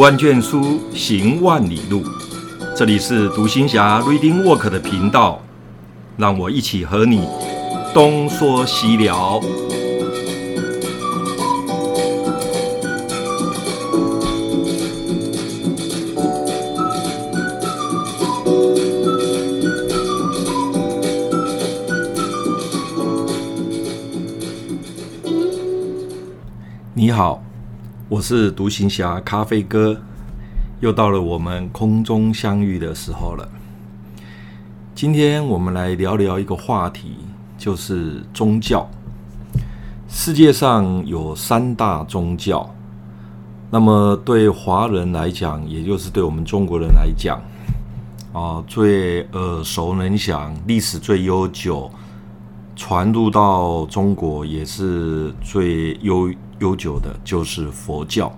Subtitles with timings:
[0.00, 2.02] 万卷书，行万里路。
[2.74, 5.42] 这里是独行侠 Reading Walk 的频道，
[6.16, 7.28] 让我一起和你
[7.92, 9.38] 东说西聊。
[28.10, 29.96] 我是独行侠咖啡哥，
[30.80, 33.48] 又到了我们空中相遇的时候了。
[34.96, 37.18] 今天我们来聊聊一个话题，
[37.56, 38.90] 就是宗教。
[40.08, 42.68] 世界上有三大宗教，
[43.70, 47.40] 那么对华人来讲，也就是对我们中国人来讲，
[48.32, 51.88] 啊，最耳熟能详、历史最悠久、
[52.74, 56.28] 传入到中国也是最悠。
[56.60, 58.30] 悠久的就是佛教，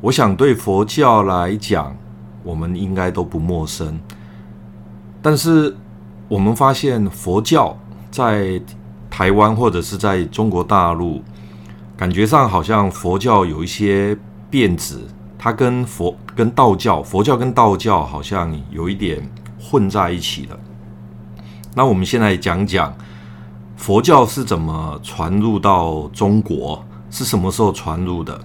[0.00, 1.96] 我想对佛教来讲，
[2.42, 3.98] 我们应该都不陌生。
[5.22, 5.76] 但是
[6.28, 7.76] 我们发现佛教
[8.10, 8.60] 在
[9.08, 11.22] 台湾或者是在中国大陆，
[11.96, 14.16] 感觉上好像佛教有一些
[14.48, 14.98] 变质，
[15.38, 19.22] 它跟佛跟道教，佛教跟道教好像有一点
[19.60, 20.58] 混在一起了。
[21.76, 22.92] 那我们现在讲讲
[23.76, 26.84] 佛教是怎么传入到中国。
[27.10, 28.40] 是什么时候传入的？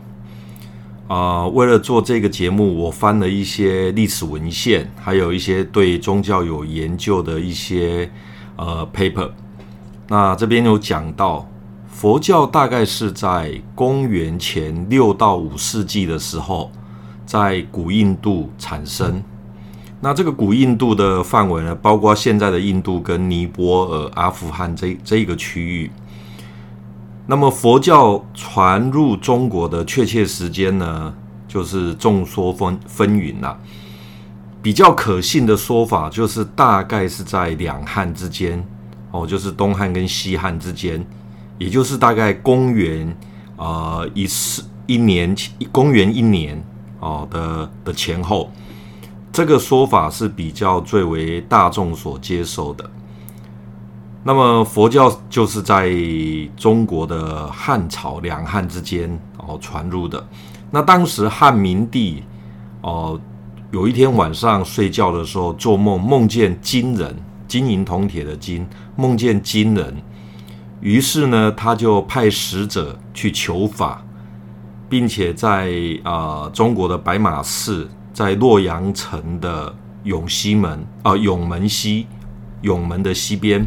[1.07, 8.09] 啊、为了做这个节目，我翻了一些历史文献，还有一些对宗教有研究的一些
[8.55, 9.29] 呃 paper。
[10.07, 11.47] 那这边有讲到，
[11.87, 16.71] 佛教大概是在公元前六到五世纪的时候，
[17.23, 19.23] 在古印度产生。
[20.01, 25.91] 那这个古印度的范围呢，包括现在的印度跟尼泊尔、阿富汗这这一个区域。
[27.27, 31.13] 那么佛教传入中国的确切时间呢，
[31.47, 33.59] 就是众说纷纷纭了。
[34.61, 38.63] 比较可信的说法就是大概是在两汉之间，
[39.11, 41.05] 哦，就是东汉跟西汉之间，
[41.57, 43.15] 也就是大概公元、
[43.57, 45.35] 呃、一四一年，
[45.71, 46.63] 公元一年
[46.99, 48.51] 哦的的前后，
[49.31, 52.89] 这个说法是比较最为大众所接受的。
[54.27, 55.87] 那么佛教就是在
[56.57, 60.27] 中国的汉朝两汉之间哦传入的。
[60.71, 62.23] 那当时汉明帝
[62.81, 63.21] 哦
[63.69, 67.15] 有一天晚上睡觉的时候做梦，梦见金人，
[67.47, 68.65] 金银铜铁的金，
[68.95, 69.95] 梦见金人。
[70.81, 74.03] 于是呢，他就派使者去求法，
[74.89, 75.69] 并且在
[76.03, 79.71] 啊、呃、中国的白马寺，在洛阳城的
[80.03, 82.07] 永西门啊、呃、永门西
[82.63, 83.63] 永门的西边。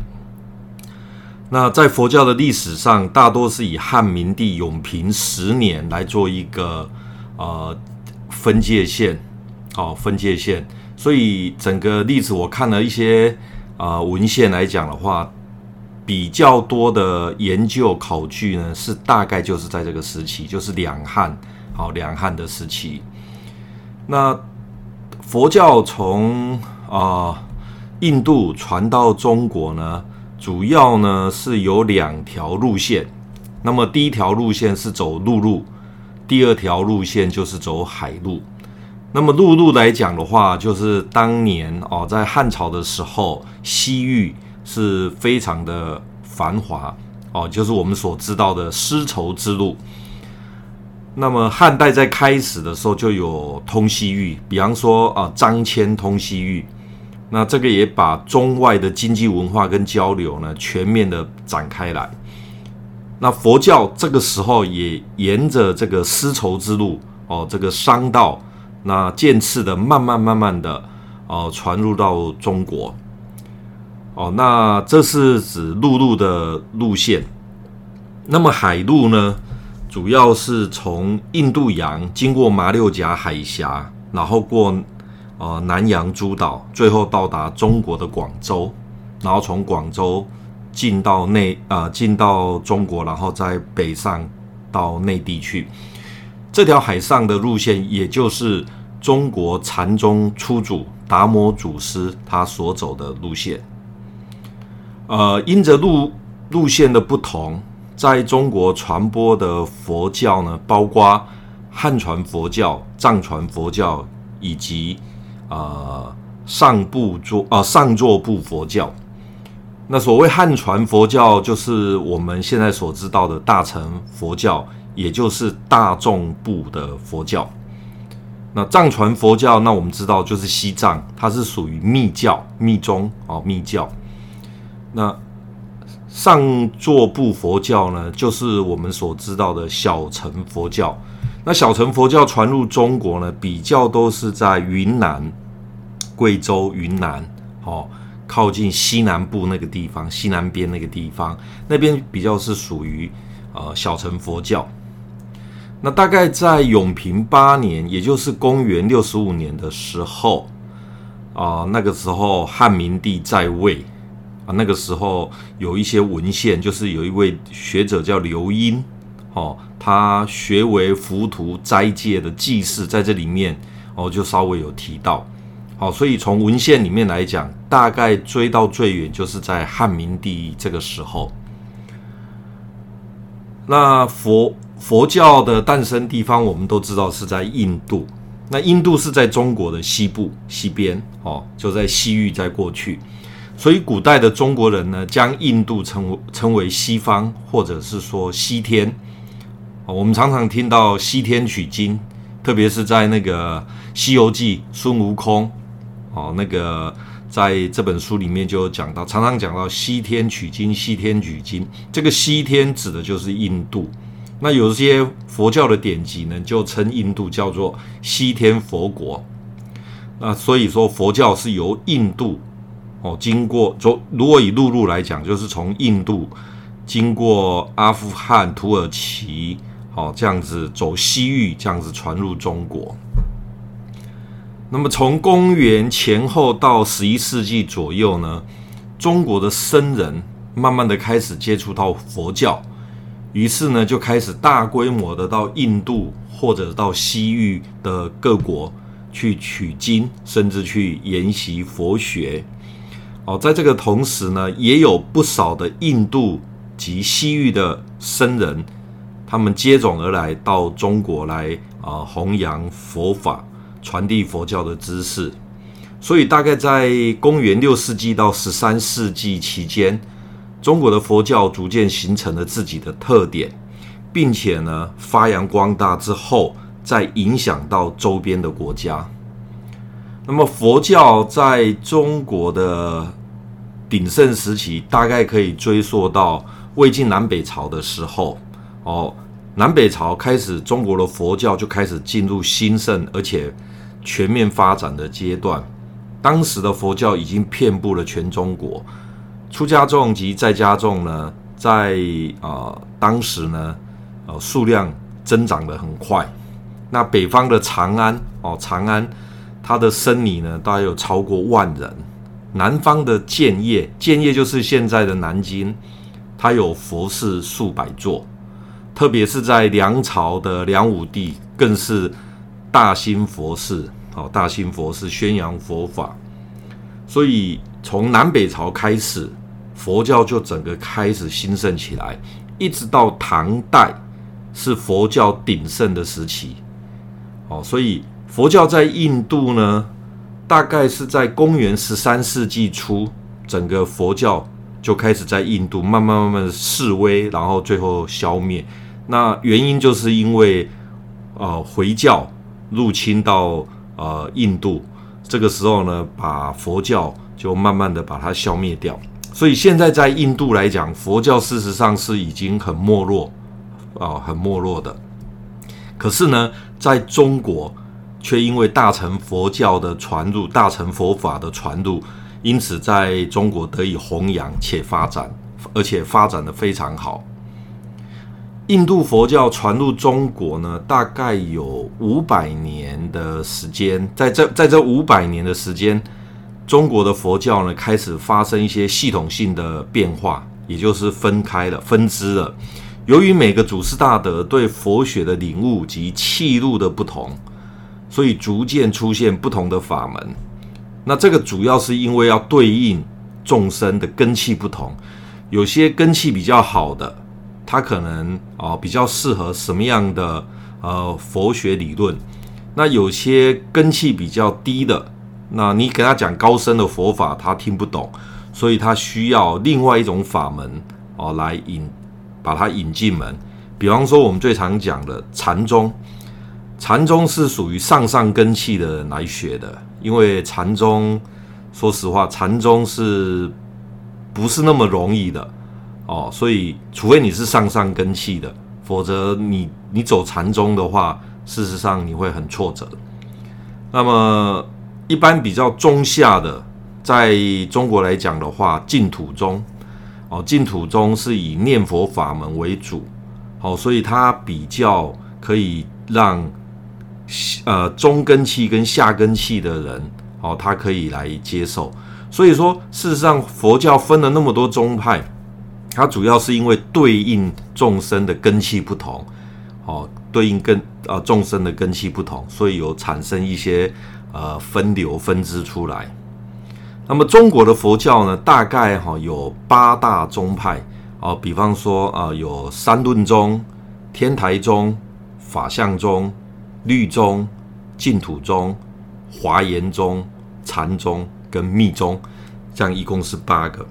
[1.51, 6.89] 那在佛教的历史上，大多是以汉明帝永平十年来做一个
[7.39, 7.75] 呃
[8.29, 9.19] 分界线，
[9.75, 10.69] 好、哦、分界线。
[10.95, 13.35] 所以整个历史我看了一些、
[13.79, 15.33] 呃、文献来讲的话，
[16.05, 21.35] 比较多的研究考据呢，是大概就是在这个时期，就是两汉，
[21.73, 23.03] 好、哦、两汉的时期。
[24.07, 24.39] 那
[25.23, 26.61] 佛教从
[26.91, 27.43] 啊、
[28.01, 30.05] 印度传到中国呢？
[30.39, 33.07] 主要呢是有两条路线，
[33.63, 35.65] 那么第一条路线是走陆路，
[36.29, 38.41] 第二条路线就是走海路。
[39.11, 44.35] 那么陆路来讲的话，就是当年哦，在汉朝的时候，西域
[44.65, 46.95] 是非常的繁华
[47.33, 49.77] 哦，就是我们所知道的丝绸之路。
[51.17, 56.65] 那么汉代在开始的时候就有通西域，比方说啊，张骞通西域。
[57.31, 62.11] 那这个也把中外的经济文化跟交流呢，全面的展开来。
[63.19, 68.41] 那佛教这个时候也沿着这个丝绸之路哦，这个商道，
[68.83, 70.83] 那渐次的慢慢慢慢的
[71.27, 72.95] 哦传入到中国。
[74.15, 77.23] 哦，那这是指陆路的路线。
[78.27, 79.37] 那么海路呢，
[79.89, 84.75] 主要是从印度洋经过马六甲海峡，然后过。
[85.39, 88.73] 呃，南洋诸岛，最后到达中国的广州，
[89.23, 90.27] 然后从广州
[90.73, 94.29] 进到内、呃，进到中国，然后再北上
[94.73, 95.69] 到内地去。
[96.51, 98.67] 这条海上的路线，也就是
[99.01, 103.63] 中国禅宗初祖达摩祖师他所走的路线。
[105.07, 106.11] 呃，因着路
[106.51, 107.63] 路线的不同，
[107.95, 111.25] 在中国传播的佛教呢，包括
[111.71, 114.05] 汉传佛教、藏传佛教
[114.41, 114.99] 以及。
[115.49, 116.15] 呃，
[116.47, 118.93] 上部座啊、上座部佛教。
[119.87, 127.49] 那所谓汉传佛教，就是我们现在所知道的大乘佛教，也就是大众部的佛教。
[128.53, 133.89] 那藏传佛教，那我们知道就是西藏，它是属于密教、密宗哦，密教。
[134.93, 135.15] 那
[136.09, 140.97] 上座部佛教呢，就是我们所知道的小乘佛教。
[141.45, 145.33] 那小乘佛教传入中国呢，比较都是在云南、
[146.19, 147.25] 贵州、云南，
[147.63, 147.89] 哦，
[148.27, 151.39] 靠近西南部那个地方，西南边那个地方，
[151.69, 153.09] 那边比较是属于
[153.53, 154.69] 呃小乘佛教。
[155.81, 160.49] 那大概在永平八年，也就是公元六十五年的时候，
[161.35, 163.85] 啊、那个时候汉明帝在位
[164.45, 168.83] 啊，那个时候有一些文献，就是有一位学者叫刘因，
[169.35, 173.57] 哦，他学为浮屠斋戒的记事，在这里面
[173.95, 175.25] 哦，就稍微有提到，
[175.79, 181.33] 好，所以从文献里面来讲，大概追到最远，就是在汉明帝这个时候，
[183.67, 184.55] 那佛。
[184.81, 188.07] 佛教的诞生地方，我们都知道是在印度。
[188.49, 193.01] 那印度是在中国的西部西边，哦，就在西域在过去。
[193.57, 198.95] 所以古代的中国人呢，将印度称为称为西方，或者是说西天。
[199.85, 201.99] 我们常常听到西天取经，
[202.41, 203.61] 特别是在那个
[203.93, 205.51] 《西游记》，孙悟空，
[206.19, 206.93] 哦，那个
[207.29, 211.65] 在这本书里面就有讲到，常常讲到西天取经，西天取经。
[211.93, 213.89] 这个西天指的就是印度。
[214.41, 219.25] 那有些佛教的典籍呢，就称印度叫做西天佛国。
[220.19, 222.41] 那所以说，佛教是由印度
[223.03, 226.29] 哦，经过走，如果以陆路来讲，就是从印度
[226.85, 229.57] 经过阿富汗、土耳其，
[229.95, 232.97] 哦，这样子走西域，这样子传入中国。
[234.71, 238.43] 那么从公元前后到十一世纪左右呢，
[238.99, 240.23] 中国的僧人
[240.55, 242.61] 慢慢的开始接触到佛教。
[243.33, 248.71] 于是呢，就开始大规模的到印度或者到西域的各国
[249.11, 252.45] 去取经，甚至去研习佛学。
[253.25, 256.41] 哦，在这个同时呢，也有不少的印度
[256.77, 258.63] 及西域的僧人，
[259.27, 263.45] 他们接踵而来到中国来啊、弘扬佛法，
[263.89, 265.33] 传递佛教的知识。
[265.99, 269.99] 所以，大概在公元六世纪到十三世纪期间。
[270.61, 273.51] 中国的佛教逐渐形成了自己的特点，
[274.13, 276.55] 并且呢，发扬光大之后，
[276.85, 279.09] 再影响到周边的国家。
[280.27, 283.11] 那么，佛教在中国的
[283.89, 286.45] 鼎盛时期，大概可以追溯到
[286.75, 288.37] 魏晋南北朝的时候。
[288.85, 289.15] 哦，
[289.55, 293.53] 南北朝开始，中国的佛教就开始进入兴盛而且
[294.09, 295.63] 全面发展的阶段。
[296.23, 298.83] 当时的佛教已经遍布了全中国。
[299.51, 301.93] 出家众及在家众呢，在
[302.41, 303.77] 啊、呃、当时呢，
[304.27, 304.91] 呃数量
[305.25, 306.27] 增长得很快。
[306.89, 309.07] 那北方的长安哦，长安
[309.63, 311.95] 它的僧尼呢，大概有超过万人。
[312.55, 315.75] 南方的建业，建业就是现在的南京，
[316.39, 318.27] 它有佛寺数百座。
[318.95, 322.11] 特别是在梁朝的梁武帝，更是
[322.73, 326.17] 大兴佛寺，哦，大兴佛寺宣扬佛法。
[327.07, 329.31] 所以从南北朝开始。
[329.79, 332.19] 佛教就整个开始兴盛起来，
[332.59, 333.95] 一直到唐代
[334.53, 336.57] 是佛教鼎盛的时期。
[337.47, 339.89] 哦，所以佛教在印度呢，
[340.49, 343.09] 大概是在公元十三世纪初，
[343.47, 344.45] 整个佛教
[344.83, 348.65] 就开始在印度慢慢慢慢的式微，然后最后消灭。
[349.07, 350.69] 那原因就是因为
[351.35, 352.29] 呃回教
[352.69, 353.65] 入侵到
[353.99, 354.83] 呃印度，
[355.23, 358.99] 这个时候呢，把佛教就慢慢的把它消灭掉。
[359.35, 363.31] 所以现在在印度来讲，佛教事实上是已经很没落
[363.99, 364.97] 啊，很没落的。
[365.99, 367.73] 可是呢，在中国
[368.21, 372.03] 却因为大乘佛教的传入，大乘佛法的传入，
[372.43, 375.31] 因此在中国得以弘扬且发展，
[375.75, 377.23] 而且发展的非常好。
[378.69, 386.01] 印度佛教传入中国呢，大概有五百年的时间，在这在这五百年的时间。
[386.67, 392.55] 中国的佛教呢，开始发生一些系统性的变化，也就是分开了、分支了。
[393.07, 397.31] 由于每个祖师大德对佛学的领悟及气路的不同，
[398.11, 400.35] 所以逐渐出现不同的法门。
[401.07, 403.03] 那这个主要是因为要对应
[403.43, 404.95] 众生的根气不同，
[405.49, 407.17] 有些根气比较好的，
[407.71, 410.43] 他可能啊、哦、比较适合什么样的
[410.81, 412.17] 呃佛学理论。
[412.75, 415.13] 那有些根气比较低的。
[415.51, 418.11] 那你给他讲高深的佛法，他听不懂，
[418.53, 420.71] 所以他需要另外一种法门
[421.17, 421.89] 哦，来引
[422.43, 423.35] 把他引进门。
[423.79, 425.91] 比方说，我们最常讲的禅宗，
[426.79, 431.19] 禅宗是属于上上根器的人来学的，因为禅宗，
[431.73, 433.51] 说实话，禅宗是
[434.35, 435.51] 不是那么容易的
[436.09, 436.29] 哦？
[436.33, 442.89] 所以，除非你是上上根器的，否则你你走禅宗的话，事实上你会很挫折。
[443.93, 444.67] 那么，
[445.07, 446.65] 一般比较中下的，
[447.03, 447.37] 在
[447.71, 449.63] 中国来讲的话，净土宗
[450.29, 453.07] 哦，净土宗是以念佛法门为主，
[453.59, 456.43] 好，所以它比较可以让
[457.65, 460.11] 呃中根器跟下根器的人，
[460.41, 461.91] 哦，他可以来接受。
[462.31, 465.23] 所以说，事实上佛教分了那么多宗派，
[465.99, 469.25] 它主要是因为对应众生的根器不同，
[469.85, 473.93] 哦，对应根啊众生的根器不同，所以有产生一些。
[474.31, 476.07] 呃，分流分支出来。
[477.09, 480.85] 那么中国的佛教呢，大概哈有八大宗派
[481.19, 483.65] 啊，比方说啊，有三论宗、
[484.13, 484.95] 天台宗、
[485.39, 486.31] 法相宗、
[486.85, 487.49] 律宗、
[487.97, 488.77] 净土宗、
[489.33, 490.23] 华严宗、
[490.63, 492.21] 禅宗跟密宗，
[492.75, 493.85] 这样一共是八个。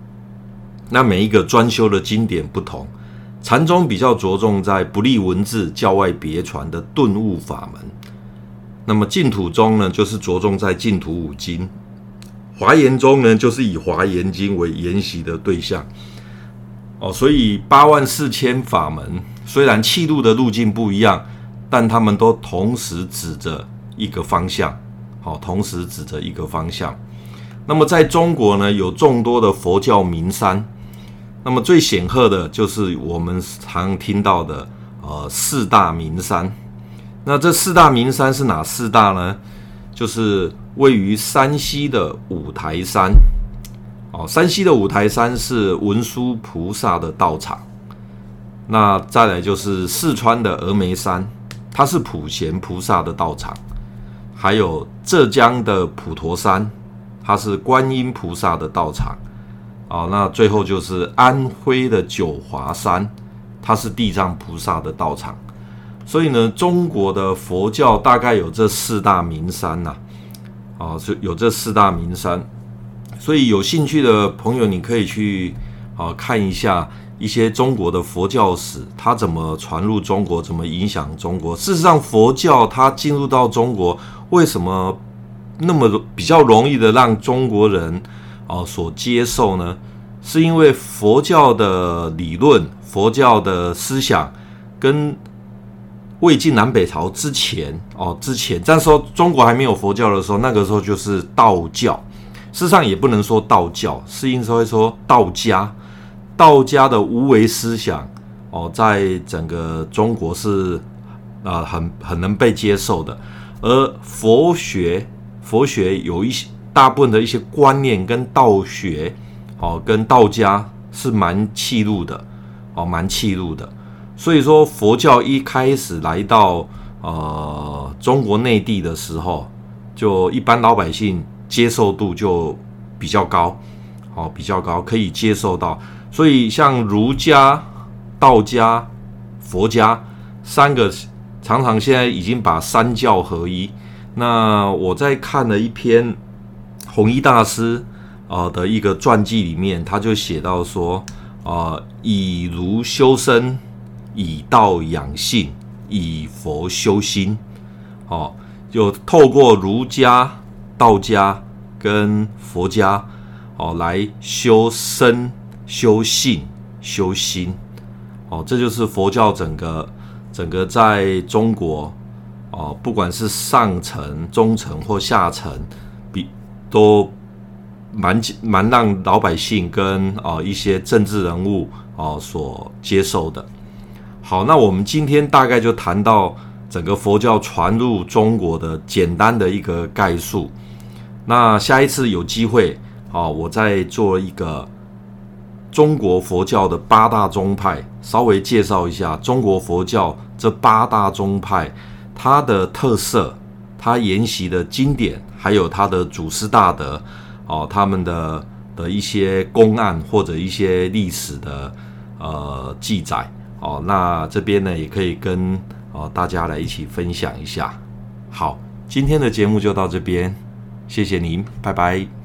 [0.89, 2.88] 那每一个专修的经典不同，
[3.44, 7.82] 禅宗比较着重在不立文字、教外别传的顿悟法门。
[8.86, 11.67] 那么净土宗呢，就是着重在净土五经；
[12.58, 15.86] 华严宗呢，就是以华严经为研习的对象。
[17.00, 21.25] 哦，所以八万四千法门，虽然契入的路径不一样，
[21.70, 23.67] 但他们都同时指着
[23.98, 24.79] 一个方向。
[25.22, 26.98] 好，同时指着一个方向。
[27.65, 30.65] 那么在中国呢，有众多的佛教名山。
[31.48, 34.68] 那么最显赫的就是我们常听到的
[35.01, 36.54] 呃四大名山。
[37.24, 39.34] 那这四大名山是哪四大呢？
[39.96, 43.13] 就是位于山西的五台山。
[44.12, 47.58] 哦，山西的五台山是文殊菩萨的道场。
[48.68, 51.25] 那再来就是四川的峨眉山，
[51.72, 53.56] 它是普贤菩萨的道场。
[54.36, 56.70] 还有浙江的普陀山，
[57.24, 59.18] 它是观音菩萨的道场。
[59.89, 63.10] 哦，那最后就是安徽的九华山，
[63.62, 65.38] 它是地藏菩萨的道场。
[66.06, 69.96] 所以呢，中国的佛教大概有这四大名山呐，
[70.77, 72.41] 啊，是有这四大名山。
[73.20, 75.56] 所以有兴趣的朋友，你可以去
[75.96, 81.56] 啊看一下一些中国的佛教史，它怎么传入中国，怎么影响中国。
[81.56, 83.98] 事实上，佛教它进入到中国，
[84.29, 84.98] 为什么
[85.60, 88.01] 那么比较容易的让中国人
[88.48, 89.77] 哦所接受呢？
[90.22, 94.34] 是因为佛教的理论、佛教的思想
[94.80, 95.16] 跟
[96.20, 101.94] 魏晋南北朝之前哦，之前这时候中国还没有佛教的时候，那个时候就是道教。
[102.51, 105.74] 事实上也不能说道教，是应该说道家。
[106.36, 108.08] 道家的无为思想
[108.51, 110.75] 哦，在整个中国是
[111.44, 113.18] 啊、呃、很很能被接受的。
[113.62, 115.08] 而佛学，
[115.42, 119.12] 佛学有一些大部分的一些观念跟道学
[119.60, 122.24] 哦，跟道家是蛮契入的
[122.75, 123.67] 哦，蛮契入的。
[124.15, 126.67] 所以说，佛教一开始来到
[127.01, 129.50] 呃中国内地的时候，
[129.96, 132.55] 就一般老百姓接受度就
[133.00, 133.60] 比较高，
[134.13, 135.79] 哦，比较高，可以接受到。
[136.12, 137.60] 所以像儒家、
[138.19, 138.88] 道家、
[139.39, 140.00] 佛家
[140.43, 140.93] 三个，
[141.41, 143.67] 常常现在已经把三教合一。
[144.13, 146.15] 那我在看了一篇
[146.98, 147.86] 弘一大师
[148.27, 151.06] 啊的一个传记里面，他就写到说
[151.44, 153.56] 啊，以儒修身。
[154.20, 155.51] 以道养性，
[155.88, 157.38] 以佛修心，
[158.08, 158.34] 哦，
[158.72, 160.39] 就透过儒家、
[160.75, 161.39] 道家
[161.77, 163.06] 跟佛家，
[163.58, 165.32] 哦，来修身、
[165.68, 166.48] 修性、
[166.82, 167.54] 修心，
[168.30, 169.88] 哦，这就是佛教整个
[170.34, 171.94] 整个在中国，
[172.50, 175.54] 哦，不管是上层、中层或下层，
[176.69, 177.12] 都
[177.93, 183.45] 蛮蛮让老百姓跟啊、一些政治人物啊所接受的。
[184.21, 186.36] 好，那我们今天大概就谈到
[186.69, 190.51] 整个佛教传入中国的简单的一个概述。
[191.25, 192.77] 那下一次有机会，
[193.12, 194.67] 啊，我再做一个
[195.71, 201.74] 中国佛教的八大宗派，稍微介绍一下中国佛教这八大宗派
[202.13, 203.38] 它的特色，
[203.77, 207.01] 它沿袭的经典，还有他的祖师大德，
[207.46, 211.74] 哦，他们的的一些公案或者一些历史的
[212.20, 213.29] 呃记载。
[213.60, 215.60] 哦，那这边呢也可以跟
[215.91, 217.74] 哦大家来一起分享一下。
[218.29, 220.36] 好，今天的节目就到这边，
[220.88, 222.16] 谢谢您，拜拜。